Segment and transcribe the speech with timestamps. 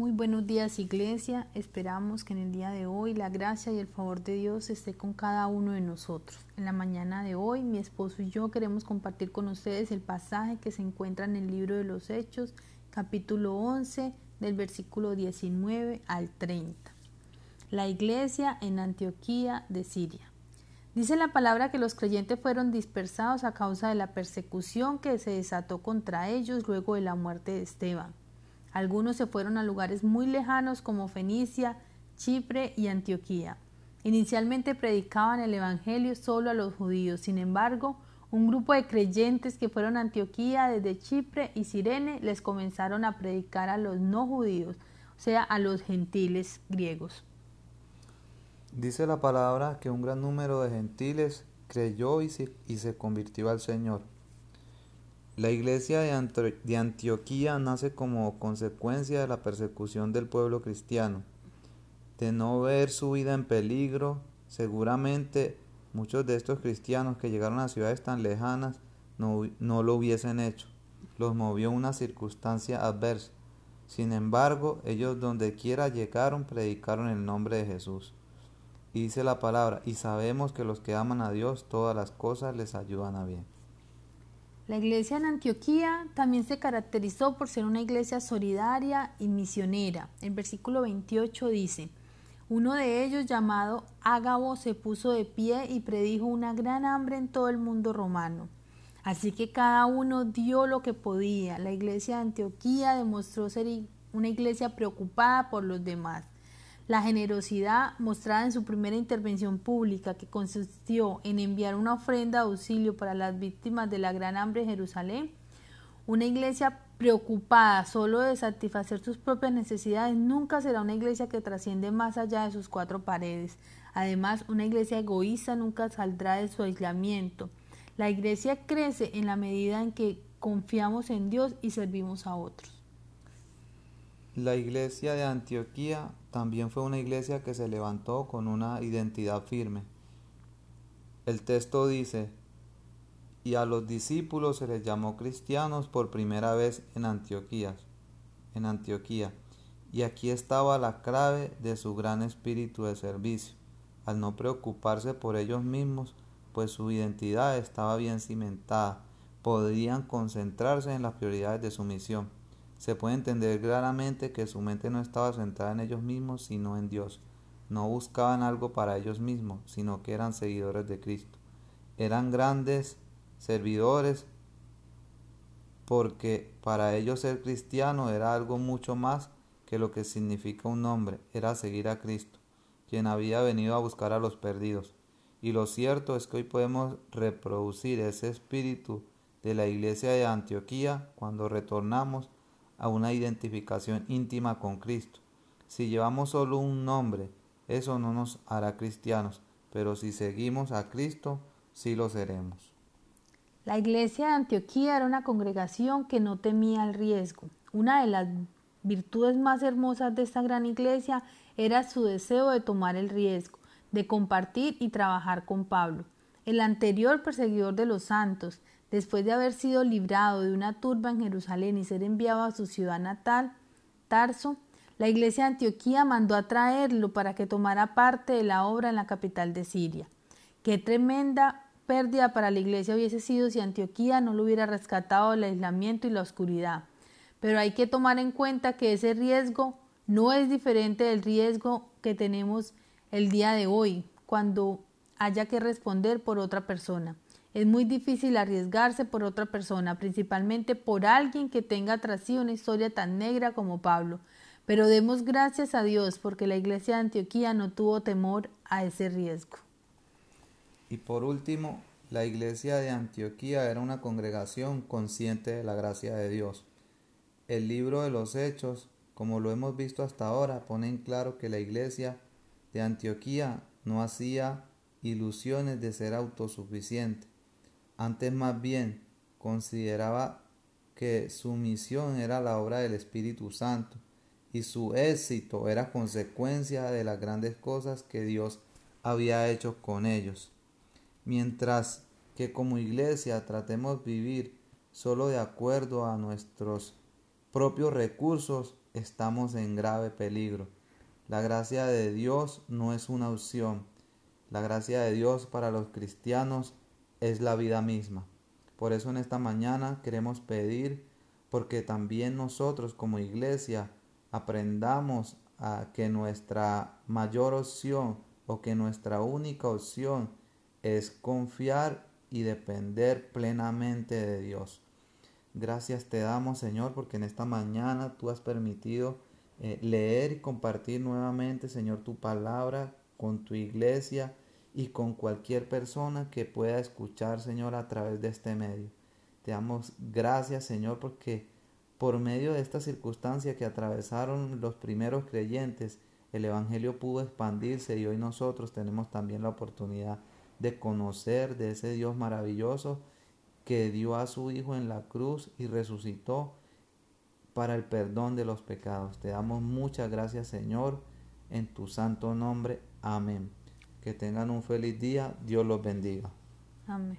[0.00, 3.86] Muy buenos días Iglesia, esperamos que en el día de hoy la gracia y el
[3.86, 6.40] favor de Dios esté con cada uno de nosotros.
[6.56, 10.56] En la mañana de hoy mi esposo y yo queremos compartir con ustedes el pasaje
[10.56, 12.54] que se encuentra en el libro de los Hechos,
[12.88, 16.92] capítulo 11, del versículo 19 al 30.
[17.70, 20.32] La iglesia en Antioquía de Siria.
[20.94, 25.32] Dice la palabra que los creyentes fueron dispersados a causa de la persecución que se
[25.32, 28.14] desató contra ellos luego de la muerte de Esteban.
[28.72, 31.76] Algunos se fueron a lugares muy lejanos como Fenicia,
[32.16, 33.56] Chipre y Antioquía.
[34.02, 37.96] Inicialmente predicaban el Evangelio solo a los judíos, sin embargo,
[38.30, 43.18] un grupo de creyentes que fueron a Antioquía desde Chipre y Sirene les comenzaron a
[43.18, 44.76] predicar a los no judíos,
[45.16, 47.24] o sea, a los gentiles griegos.
[48.72, 53.50] Dice la palabra que un gran número de gentiles creyó y se, y se convirtió
[53.50, 54.02] al Señor.
[55.40, 61.22] La iglesia de, Antioquía nace como consecuencia de la persecución del pueblo cristiano.
[62.18, 65.56] De no ver su vida en peligro, seguramente
[65.94, 68.80] muchos de estos cristianos que llegaron a ciudades tan lejanas
[69.16, 70.66] no, lo hubiesen hecho.
[71.16, 73.30] Los movió una circunstancia adversa.
[73.86, 78.12] Sin embargo, ellos donde quiera llegaron predicaron el nombre de Jesús.
[78.92, 82.54] Y dice la palabra, y sabemos que los que aman a Dios todas las cosas
[82.54, 83.46] les ayudan a bien.
[84.70, 90.10] La iglesia en Antioquía también se caracterizó por ser una iglesia solidaria y misionera.
[90.20, 91.90] El versículo 28 dice,
[92.48, 97.26] uno de ellos llamado Ágabo se puso de pie y predijo una gran hambre en
[97.26, 98.48] todo el mundo romano.
[99.02, 101.58] Así que cada uno dio lo que podía.
[101.58, 103.66] La iglesia de Antioquía demostró ser
[104.12, 106.29] una iglesia preocupada por los demás.
[106.90, 112.46] La generosidad mostrada en su primera intervención pública, que consistió en enviar una ofrenda de
[112.46, 115.30] auxilio para las víctimas de la gran hambre en Jerusalén,
[116.08, 121.92] una iglesia preocupada solo de satisfacer sus propias necesidades nunca será una iglesia que trasciende
[121.92, 123.56] más allá de sus cuatro paredes.
[123.94, 127.50] Además, una iglesia egoísta nunca saldrá de su aislamiento.
[127.98, 132.82] La iglesia crece en la medida en que confiamos en Dios y servimos a otros.
[134.34, 139.82] La iglesia de Antioquía también fue una iglesia que se levantó con una identidad firme.
[141.26, 142.30] El texto dice,
[143.42, 147.76] y a los discípulos se les llamó cristianos por primera vez en Antioquía,
[148.54, 149.34] en Antioquía,
[149.92, 153.56] y aquí estaba la clave de su gran espíritu de servicio,
[154.06, 156.14] al no preocuparse por ellos mismos,
[156.52, 159.02] pues su identidad estaba bien cimentada,
[159.42, 162.39] podían concentrarse en las prioridades de su misión
[162.80, 166.88] se puede entender claramente que su mente no estaba centrada en ellos mismos, sino en
[166.88, 167.20] Dios.
[167.68, 171.38] No buscaban algo para ellos mismos, sino que eran seguidores de Cristo.
[171.98, 172.96] Eran grandes
[173.36, 174.24] servidores
[175.84, 179.28] porque para ellos ser cristiano era algo mucho más
[179.66, 182.38] que lo que significa un nombre, era seguir a Cristo,
[182.88, 184.94] quien había venido a buscar a los perdidos.
[185.42, 189.04] Y lo cierto es que hoy podemos reproducir ese espíritu
[189.42, 192.30] de la iglesia de Antioquía cuando retornamos
[192.80, 195.20] a una identificación íntima con Cristo.
[195.68, 197.30] Si llevamos solo un nombre,
[197.68, 199.40] eso no nos hará cristianos,
[199.72, 201.38] pero si seguimos a Cristo,
[201.72, 202.72] sí lo seremos.
[203.64, 207.48] La iglesia de Antioquía era una congregación que no temía el riesgo.
[207.72, 208.26] Una de las
[208.82, 211.22] virtudes más hermosas de esta gran iglesia
[211.56, 213.58] era su deseo de tomar el riesgo,
[213.92, 216.04] de compartir y trabajar con Pablo,
[216.46, 221.20] el anterior perseguidor de los santos, Después de haber sido librado de una turba en
[221.20, 223.52] Jerusalén y ser enviado a su ciudad natal,
[224.08, 224.56] Tarso,
[224.98, 228.96] la iglesia de Antioquía mandó a traerlo para que tomara parte de la obra en
[228.96, 230.08] la capital de Siria.
[230.62, 235.44] Qué tremenda pérdida para la iglesia hubiese sido si Antioquía no lo hubiera rescatado del
[235.44, 236.84] aislamiento y la oscuridad.
[237.40, 242.14] Pero hay que tomar en cuenta que ese riesgo no es diferente del riesgo que
[242.14, 242.74] tenemos
[243.10, 244.80] el día de hoy, cuando
[245.18, 247.16] haya que responder por otra persona.
[247.52, 252.52] Es muy difícil arriesgarse por otra persona, principalmente por alguien que tenga tras sí una
[252.52, 254.20] historia tan negra como Pablo.
[254.66, 259.08] Pero demos gracias a Dios porque la iglesia de Antioquía no tuvo temor a ese
[259.08, 259.58] riesgo.
[260.88, 266.28] Y por último, la iglesia de Antioquía era una congregación consciente de la gracia de
[266.28, 266.64] Dios.
[267.48, 271.48] El libro de los Hechos, como lo hemos visto hasta ahora, pone en claro que
[271.48, 272.16] la iglesia
[272.72, 274.64] de Antioquía no hacía
[275.02, 277.29] ilusiones de ser autosuficiente
[278.00, 279.02] antes más bien
[279.36, 280.42] consideraba
[280.94, 283.98] que su misión era la obra del Espíritu Santo
[284.54, 288.58] y su éxito era consecuencia de las grandes cosas que Dios
[289.02, 290.50] había hecho con ellos.
[291.26, 292.04] Mientras
[292.36, 294.58] que como iglesia tratemos vivir
[294.92, 296.94] solo de acuerdo a nuestros
[297.52, 300.68] propios recursos, estamos en grave peligro.
[301.28, 303.84] La gracia de Dios no es una opción.
[304.48, 306.72] La gracia de Dios para los cristianos
[307.20, 308.26] es la vida misma.
[308.76, 311.06] Por eso en esta mañana queremos pedir
[311.50, 313.90] porque también nosotros como iglesia
[314.30, 320.30] aprendamos a que nuestra mayor opción o que nuestra única opción
[320.82, 324.80] es confiar y depender plenamente de Dios.
[325.52, 329.18] Gracias te damos Señor porque en esta mañana tú has permitido
[329.58, 334.34] eh, leer y compartir nuevamente Señor tu palabra con tu iglesia
[334.74, 338.90] y con cualquier persona que pueda escuchar Señor a través de este medio.
[339.42, 341.48] Te damos gracias Señor porque
[341.98, 345.98] por medio de esta circunstancia que atravesaron los primeros creyentes,
[346.32, 350.18] el Evangelio pudo expandirse y hoy nosotros tenemos también la oportunidad
[350.60, 353.00] de conocer de ese Dios maravilloso
[353.64, 356.54] que dio a su Hijo en la cruz y resucitó
[357.52, 359.18] para el perdón de los pecados.
[359.18, 361.02] Te damos muchas gracias Señor,
[361.50, 362.80] en tu santo nombre.
[363.02, 363.59] Amén.
[364.02, 365.34] Que tengan un feliz día.
[365.46, 366.30] Dios los bendiga.
[366.86, 367.18] Amén.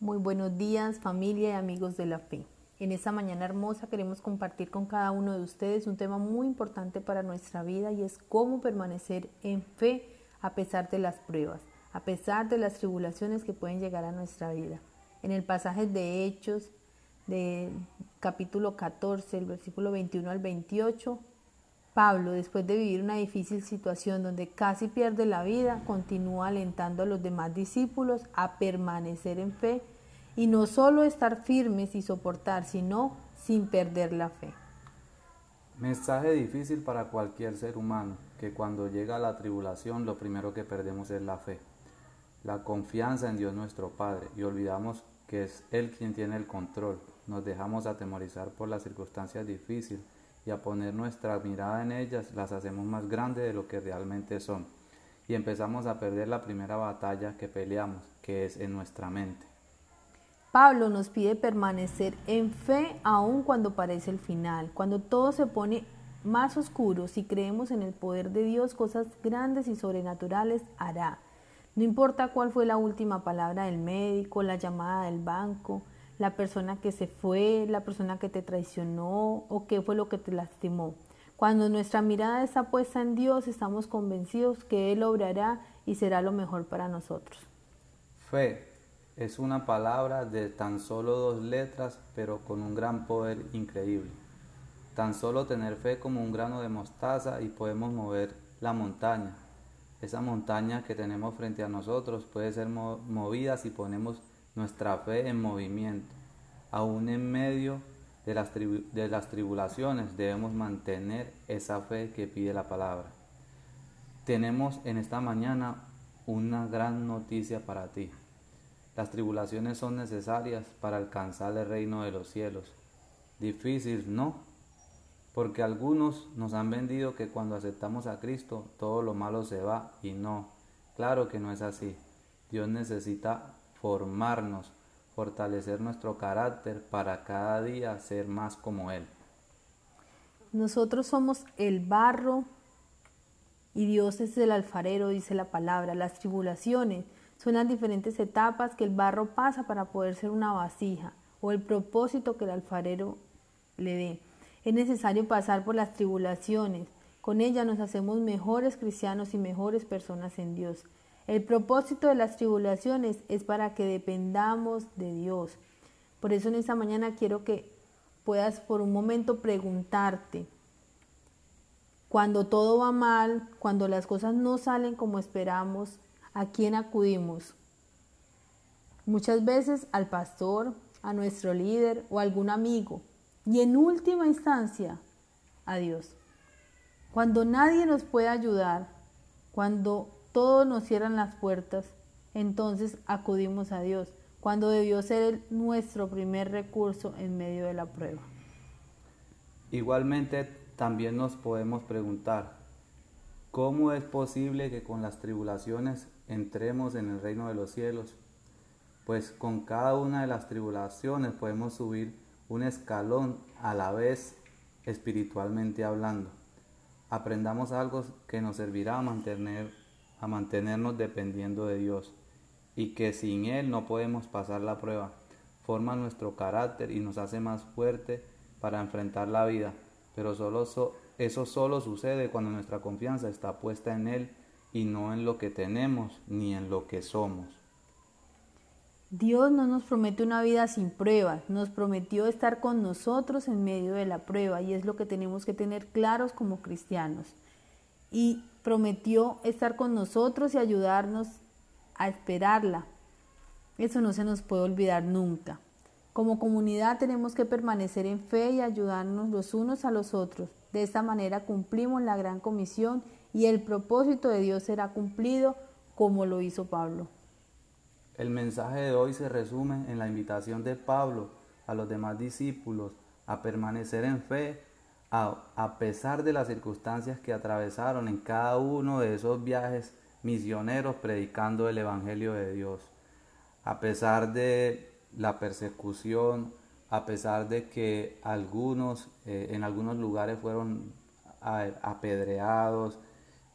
[0.00, 2.44] Muy buenos días familia y amigos de la fe.
[2.78, 7.00] En esta mañana hermosa queremos compartir con cada uno de ustedes un tema muy importante
[7.00, 10.04] para nuestra vida y es cómo permanecer en fe
[10.40, 14.52] a pesar de las pruebas, a pesar de las tribulaciones que pueden llegar a nuestra
[14.52, 14.78] vida.
[15.24, 16.70] En el pasaje de Hechos
[17.26, 17.72] del
[18.20, 21.18] capítulo 14, el versículo 21 al 28,
[21.98, 27.06] Pablo, después de vivir una difícil situación donde casi pierde la vida, continúa alentando a
[27.06, 29.82] los demás discípulos a permanecer en fe
[30.36, 34.54] y no solo estar firmes y soportar, sino sin perder la fe.
[35.80, 41.10] Mensaje difícil para cualquier ser humano, que cuando llega la tribulación lo primero que perdemos
[41.10, 41.58] es la fe,
[42.44, 47.00] la confianza en Dios nuestro Padre y olvidamos que es Él quien tiene el control.
[47.26, 50.04] Nos dejamos atemorizar por las circunstancias difíciles
[50.48, 54.40] y a poner nuestra mirada en ellas las hacemos más grandes de lo que realmente
[54.40, 54.66] son.
[55.28, 59.46] Y empezamos a perder la primera batalla que peleamos, que es en nuestra mente.
[60.50, 65.84] Pablo nos pide permanecer en fe aun cuando parece el final, cuando todo se pone
[66.24, 71.18] más oscuro, si creemos en el poder de Dios, cosas grandes y sobrenaturales hará.
[71.76, 75.82] No importa cuál fue la última palabra del médico, la llamada del banco,
[76.18, 80.18] la persona que se fue, la persona que te traicionó o qué fue lo que
[80.18, 80.94] te lastimó.
[81.36, 86.32] Cuando nuestra mirada está puesta en Dios, estamos convencidos que Él obrará y será lo
[86.32, 87.38] mejor para nosotros.
[88.30, 88.68] Fe
[89.16, 94.10] es una palabra de tan solo dos letras, pero con un gran poder increíble.
[94.96, 99.36] Tan solo tener fe como un grano de mostaza y podemos mover la montaña.
[100.00, 104.20] Esa montaña que tenemos frente a nosotros puede ser movida si ponemos
[104.58, 106.14] nuestra fe en movimiento.
[106.70, 107.80] Aún en medio
[108.26, 113.06] de las, de las tribulaciones debemos mantener esa fe que pide la palabra.
[114.26, 115.84] Tenemos en esta mañana
[116.26, 118.10] una gran noticia para ti.
[118.96, 122.74] Las tribulaciones son necesarias para alcanzar el reino de los cielos.
[123.38, 124.34] Difícil, ¿no?
[125.32, 129.92] Porque algunos nos han vendido que cuando aceptamos a Cristo todo lo malo se va
[130.02, 130.48] y no.
[130.96, 131.96] Claro que no es así.
[132.50, 134.72] Dios necesita formarnos,
[135.14, 139.06] fortalecer nuestro carácter para cada día ser más como Él.
[140.52, 142.44] Nosotros somos el barro
[143.74, 145.94] y Dios es el alfarero, dice la palabra.
[145.94, 147.04] Las tribulaciones
[147.36, 151.62] son las diferentes etapas que el barro pasa para poder ser una vasija o el
[151.62, 153.18] propósito que el alfarero
[153.76, 154.20] le dé.
[154.64, 156.88] Es necesario pasar por las tribulaciones.
[157.20, 160.84] Con ellas nos hacemos mejores cristianos y mejores personas en Dios.
[161.28, 165.58] El propósito de las tribulaciones es para que dependamos de Dios.
[166.20, 167.70] Por eso en esta mañana quiero que
[168.24, 170.48] puedas por un momento preguntarte,
[172.08, 175.98] cuando todo va mal, cuando las cosas no salen como esperamos,
[176.32, 177.54] ¿a quién acudimos?
[179.04, 183.02] Muchas veces al pastor, a nuestro líder o algún amigo.
[183.44, 184.98] Y en última instancia,
[185.66, 186.16] a Dios.
[187.12, 188.88] Cuando nadie nos puede ayudar,
[189.52, 191.90] cuando todos nos cierran las puertas,
[192.34, 198.20] entonces acudimos a Dios, cuando debió ser nuestro primer recurso en medio de la prueba.
[199.70, 200.44] Igualmente,
[200.76, 202.56] también nos podemos preguntar,
[203.50, 208.14] ¿cómo es posible que con las tribulaciones entremos en el reino de los cielos?
[209.04, 212.14] Pues con cada una de las tribulaciones podemos subir
[212.48, 214.36] un escalón a la vez
[214.84, 216.30] espiritualmente hablando.
[217.10, 219.72] Aprendamos algo que nos servirá a mantener
[220.20, 222.14] a mantenernos dependiendo de Dios
[222.76, 225.12] y que sin Él no podemos pasar la prueba.
[225.62, 228.24] forma nuestro carácter y nos hace más fuerte
[228.58, 229.74] para enfrentar la vida.
[230.14, 230.66] Pero solo
[231.18, 234.30] eso solo sucede cuando nuestra confianza está puesta en Él
[234.72, 237.46] y no en lo que tenemos ni en lo que somos.
[239.10, 243.94] Dios no nos promete una vida sin pruebas, nos prometió estar con nosotros en medio
[243.94, 247.34] de la prueba y es lo que tenemos que tener claros como cristianos.
[248.10, 251.28] Y prometió estar con nosotros y ayudarnos
[251.94, 252.86] a esperarla.
[253.76, 255.60] Eso no se nos puede olvidar nunca.
[256.12, 260.48] Como comunidad tenemos que permanecer en fe y ayudarnos los unos a los otros.
[260.72, 265.56] De esta manera cumplimos la gran comisión y el propósito de Dios será cumplido
[265.94, 267.06] como lo hizo Pablo.
[268.16, 271.30] El mensaje de hoy se resume en la invitación de Pablo
[271.66, 272.92] a los demás discípulos
[273.26, 274.62] a permanecer en fe
[275.10, 281.68] a, pesar de las circunstancias que atravesaron en cada uno de esos viajes misioneros predicando
[281.68, 282.82] el Evangelio de Dios.
[283.64, 286.52] A pesar de la persecución,
[286.90, 290.92] a pesar de que algunos eh, en algunos lugares fueron
[291.40, 292.98] apedreados,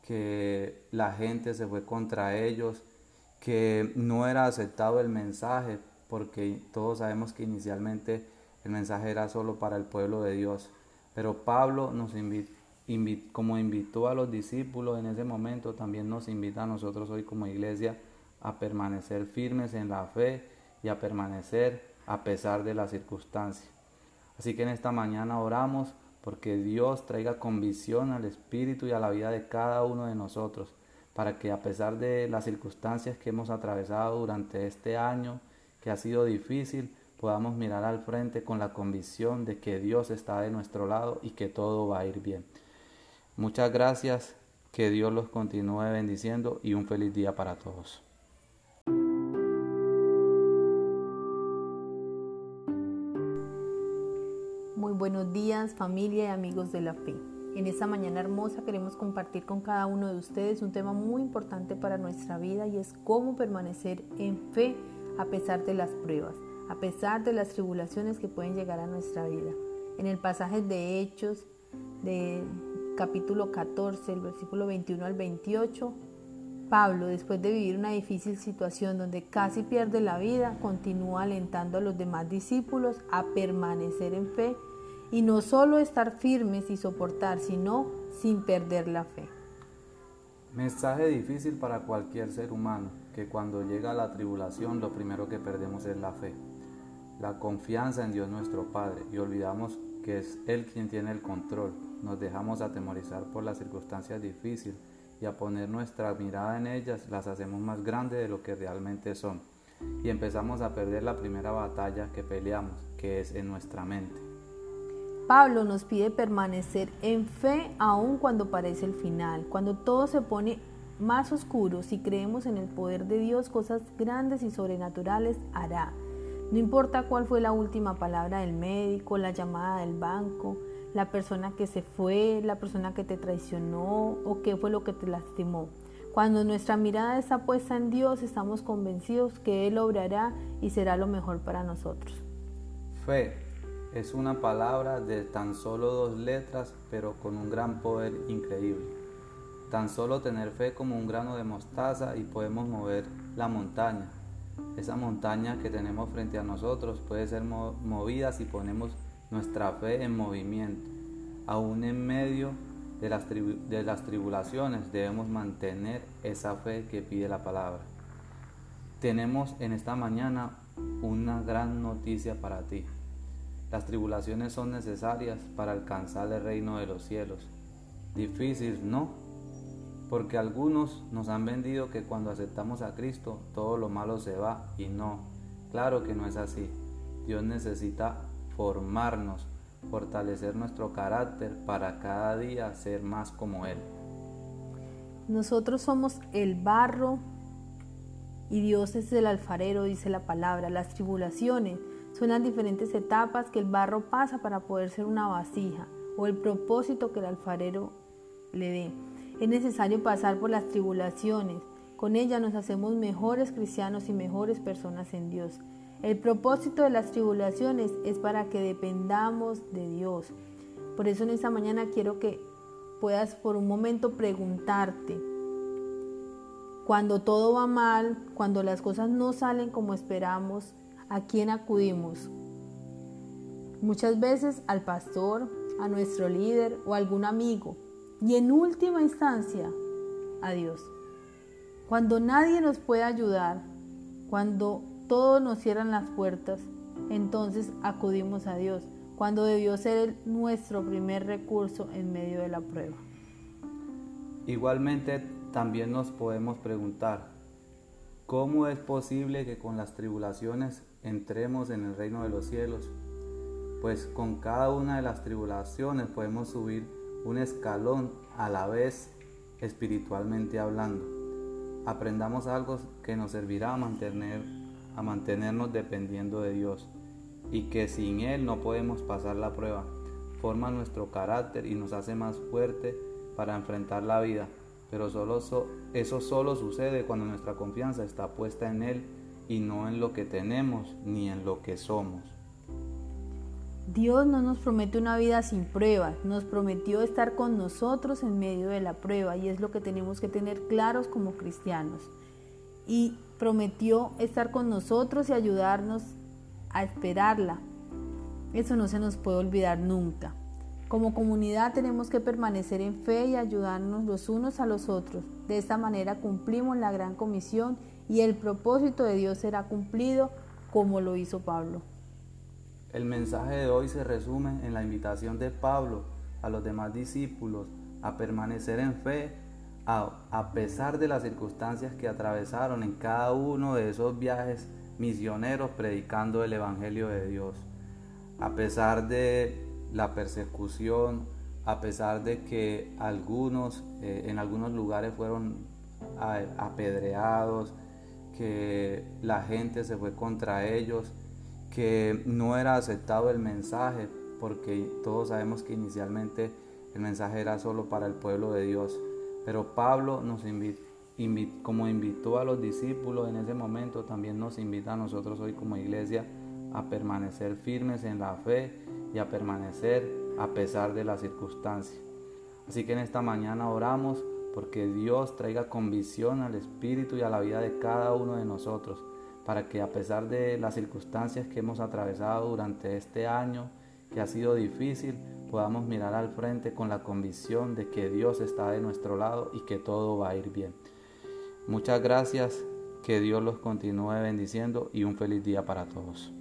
[0.02, 2.82] que la gente se fue contra ellos,
[3.40, 8.26] que no era aceptado el mensaje, porque todos sabemos que inicialmente
[8.64, 10.70] el mensaje era solo para el pueblo de Dios.
[11.14, 12.52] Pero Pablo nos invita,
[13.32, 17.48] como invitó a los discípulos en ese momento, también nos invita a nosotros hoy como
[17.48, 17.98] iglesia
[18.42, 20.50] a permanecer firmes en la fe
[20.82, 23.72] y a permanecer a pesar de las circunstancias.
[24.38, 29.10] Así que en esta mañana oramos porque Dios traiga convicción al espíritu y a la
[29.10, 30.74] vida de cada uno de nosotros
[31.14, 35.40] para que a pesar de las circunstancias que hemos atravesado durante este año,
[35.80, 40.42] que ha sido difícil, podamos mirar al frente con la convicción de que Dios está
[40.42, 42.44] de nuestro lado y que todo va a ir bien.
[43.38, 44.36] Muchas gracias,
[44.74, 48.04] que Dios los continúe bendiciendo y un feliz día para todos.
[54.76, 57.16] Muy buenos días familia y amigos de la fe.
[57.56, 61.78] En esta mañana hermosa queremos compartir con cada uno de ustedes un tema muy importante
[61.78, 64.76] para nuestra vida y es cómo permanecer en fe
[65.18, 66.36] a pesar de las pruebas,
[66.70, 69.52] a pesar de las tribulaciones que pueden llegar a nuestra vida.
[69.98, 71.46] En el pasaje de Hechos
[72.04, 72.44] de
[72.96, 75.94] capítulo 14, el versículo 21 al 28,
[76.70, 81.82] Pablo, después de vivir una difícil situación donde casi pierde la vida, continúa alentando a
[81.82, 84.56] los demás discípulos a permanecer en fe
[85.12, 89.28] y no solo estar firmes y soportar, sino sin perder la fe.
[90.56, 95.86] Mensaje difícil para cualquier ser humano, que cuando llega la tribulación lo primero que perdemos
[95.86, 96.34] es la fe,
[97.24, 101.72] la confianza en Dios nuestro Padre y olvidamos que es Él quien tiene el control.
[102.02, 104.78] Nos dejamos atemorizar por las circunstancias difíciles
[105.22, 109.16] y a poner nuestra mirada en ellas las hacemos más grandes de lo que realmente
[109.16, 109.40] son.
[110.04, 114.20] Y empezamos a perder la primera batalla que peleamos, que es en nuestra mente.
[115.26, 120.60] Pablo nos pide permanecer en fe aun cuando parece el final, cuando todo se pone
[121.00, 125.94] más oscuro, si creemos en el poder de Dios, cosas grandes y sobrenaturales hará.
[126.54, 130.60] No importa cuál fue la última palabra del médico, la llamada del banco,
[130.94, 134.94] la persona que se fue, la persona que te traicionó o qué fue lo que
[134.94, 135.70] te lastimó.
[136.14, 140.32] Cuando nuestra mirada está puesta en Dios, estamos convencidos que Él obrará
[140.62, 142.22] y será lo mejor para nosotros.
[143.04, 143.34] Fe
[143.96, 148.86] es una palabra de tan solo dos letras, pero con un gran poder increíble.
[149.72, 153.06] Tan solo tener fe como un grano de mostaza y podemos mover
[153.36, 154.08] la montaña.
[154.78, 158.92] Esa montaña que tenemos frente a nosotros puede ser movida si ponemos
[159.32, 160.90] nuestra fe en movimiento.
[161.48, 162.52] Aún en medio
[163.02, 167.82] de las, de las tribulaciones debemos mantener esa fe que pide la palabra.
[169.00, 170.58] Tenemos en esta mañana
[171.02, 172.86] una gran noticia para ti.
[173.72, 177.48] Las tribulaciones son necesarias para alcanzar el reino de los cielos.
[178.16, 179.23] Difícil, ¿no?
[180.14, 184.68] Porque algunos nos han vendido que cuando aceptamos a Cristo todo lo malo se va
[184.78, 185.22] y no.
[185.72, 186.70] Claro que no es así.
[187.26, 188.18] Dios necesita
[188.56, 189.48] formarnos,
[189.90, 193.80] fortalecer nuestro carácter para cada día ser más como Él.
[195.28, 197.18] Nosotros somos el barro
[198.52, 200.70] y Dios es el alfarero, dice la palabra.
[200.70, 201.80] Las tribulaciones
[202.12, 205.88] son las diferentes etapas que el barro pasa para poder ser una vasija
[206.20, 207.94] o el propósito que el alfarero
[208.52, 209.13] le dé.
[209.40, 211.62] Es necesario pasar por las tribulaciones.
[211.96, 215.60] Con ellas nos hacemos mejores cristianos y mejores personas en Dios.
[216.02, 220.28] El propósito de las tribulaciones es para que dependamos de Dios.
[220.98, 222.40] Por eso en esta mañana quiero que
[223.00, 225.20] puedas por un momento preguntarte,
[226.86, 230.74] cuando todo va mal, cuando las cosas no salen como esperamos,
[231.08, 232.30] ¿a quién acudimos?
[233.82, 235.50] Muchas veces al pastor,
[235.80, 237.78] a nuestro líder o a algún amigo.
[238.26, 239.70] Y en última instancia,
[240.42, 240.82] a Dios.
[241.90, 243.62] Cuando nadie nos puede ayudar,
[244.30, 246.62] cuando todos nos cierran las puertas,
[247.10, 248.88] entonces acudimos a Dios,
[249.18, 252.96] cuando debió ser nuestro primer recurso en medio de la prueba.
[254.48, 257.28] Igualmente también nos podemos preguntar,
[258.26, 262.90] ¿cómo es posible que con las tribulaciones entremos en el reino de los cielos?
[263.82, 266.88] Pues con cada una de las tribulaciones podemos subir
[267.26, 269.12] un escalón a la vez
[269.60, 271.06] espiritualmente hablando.
[271.86, 274.42] Aprendamos algo que nos servirá a, mantener,
[274.96, 276.90] a mantenernos dependiendo de Dios
[277.52, 279.86] y que sin Él no podemos pasar la prueba.
[280.42, 282.98] Forma nuestro carácter y nos hace más fuerte
[283.36, 284.48] para enfrentar la vida,
[284.92, 285.40] pero solo
[285.94, 289.06] eso solo sucede cuando nuestra confianza está puesta en Él
[289.48, 292.33] y no en lo que tenemos ni en lo que somos.
[293.94, 298.70] Dios no nos promete una vida sin pruebas, nos prometió estar con nosotros en medio
[298.70, 302.02] de la prueba y es lo que tenemos que tener claros como cristianos.
[302.88, 306.02] Y prometió estar con nosotros y ayudarnos
[306.72, 307.60] a esperarla.
[308.54, 310.34] Eso no se nos puede olvidar nunca.
[310.88, 315.24] Como comunidad tenemos que permanecer en fe y ayudarnos los unos a los otros.
[315.48, 317.78] De esta manera cumplimos la gran comisión
[318.10, 320.32] y el propósito de Dios será cumplido
[320.72, 321.93] como lo hizo Pablo.
[322.94, 326.04] El mensaje de hoy se resume en la invitación de Pablo
[326.44, 327.68] a los demás discípulos
[328.04, 329.34] a permanecer en fe
[329.88, 334.70] a, pesar de las circunstancias que atravesaron en cada uno de esos viajes
[335.00, 337.56] misioneros predicando el Evangelio de Dios.
[338.40, 341.26] A pesar de la persecución,
[341.66, 345.66] a pesar de que algunos eh, en algunos lugares fueron
[346.58, 347.74] apedreados,
[348.38, 351.12] que la gente se fue contra ellos,
[351.74, 354.08] que no era aceptado el mensaje,
[354.40, 356.52] porque todos sabemos que inicialmente
[356.94, 359.02] el mensaje era solo para el pueblo de Dios.
[359.44, 360.82] Pero Pablo nos invita,
[361.64, 365.76] como invitó a los discípulos en ese momento, también nos invita a nosotros hoy como
[365.76, 366.28] iglesia
[366.74, 370.08] a permanecer firmes en la fe y a permanecer
[370.38, 372.00] a pesar de las circunstancias.
[372.68, 377.40] Así que en esta mañana oramos porque Dios traiga convicción al espíritu y a la
[377.40, 379.04] vida de cada uno de nosotros,
[379.46, 383.70] para que a pesar de las circunstancias que hemos atravesado durante este año,
[384.14, 385.18] que ha sido difícil,
[385.50, 389.62] podamos mirar al frente con la convicción de que Dios está de nuestro lado y
[389.66, 390.74] que todo va a ir bien.
[391.68, 392.64] Muchas gracias,
[393.04, 396.34] que Dios los continúe bendiciendo y un feliz día para todos.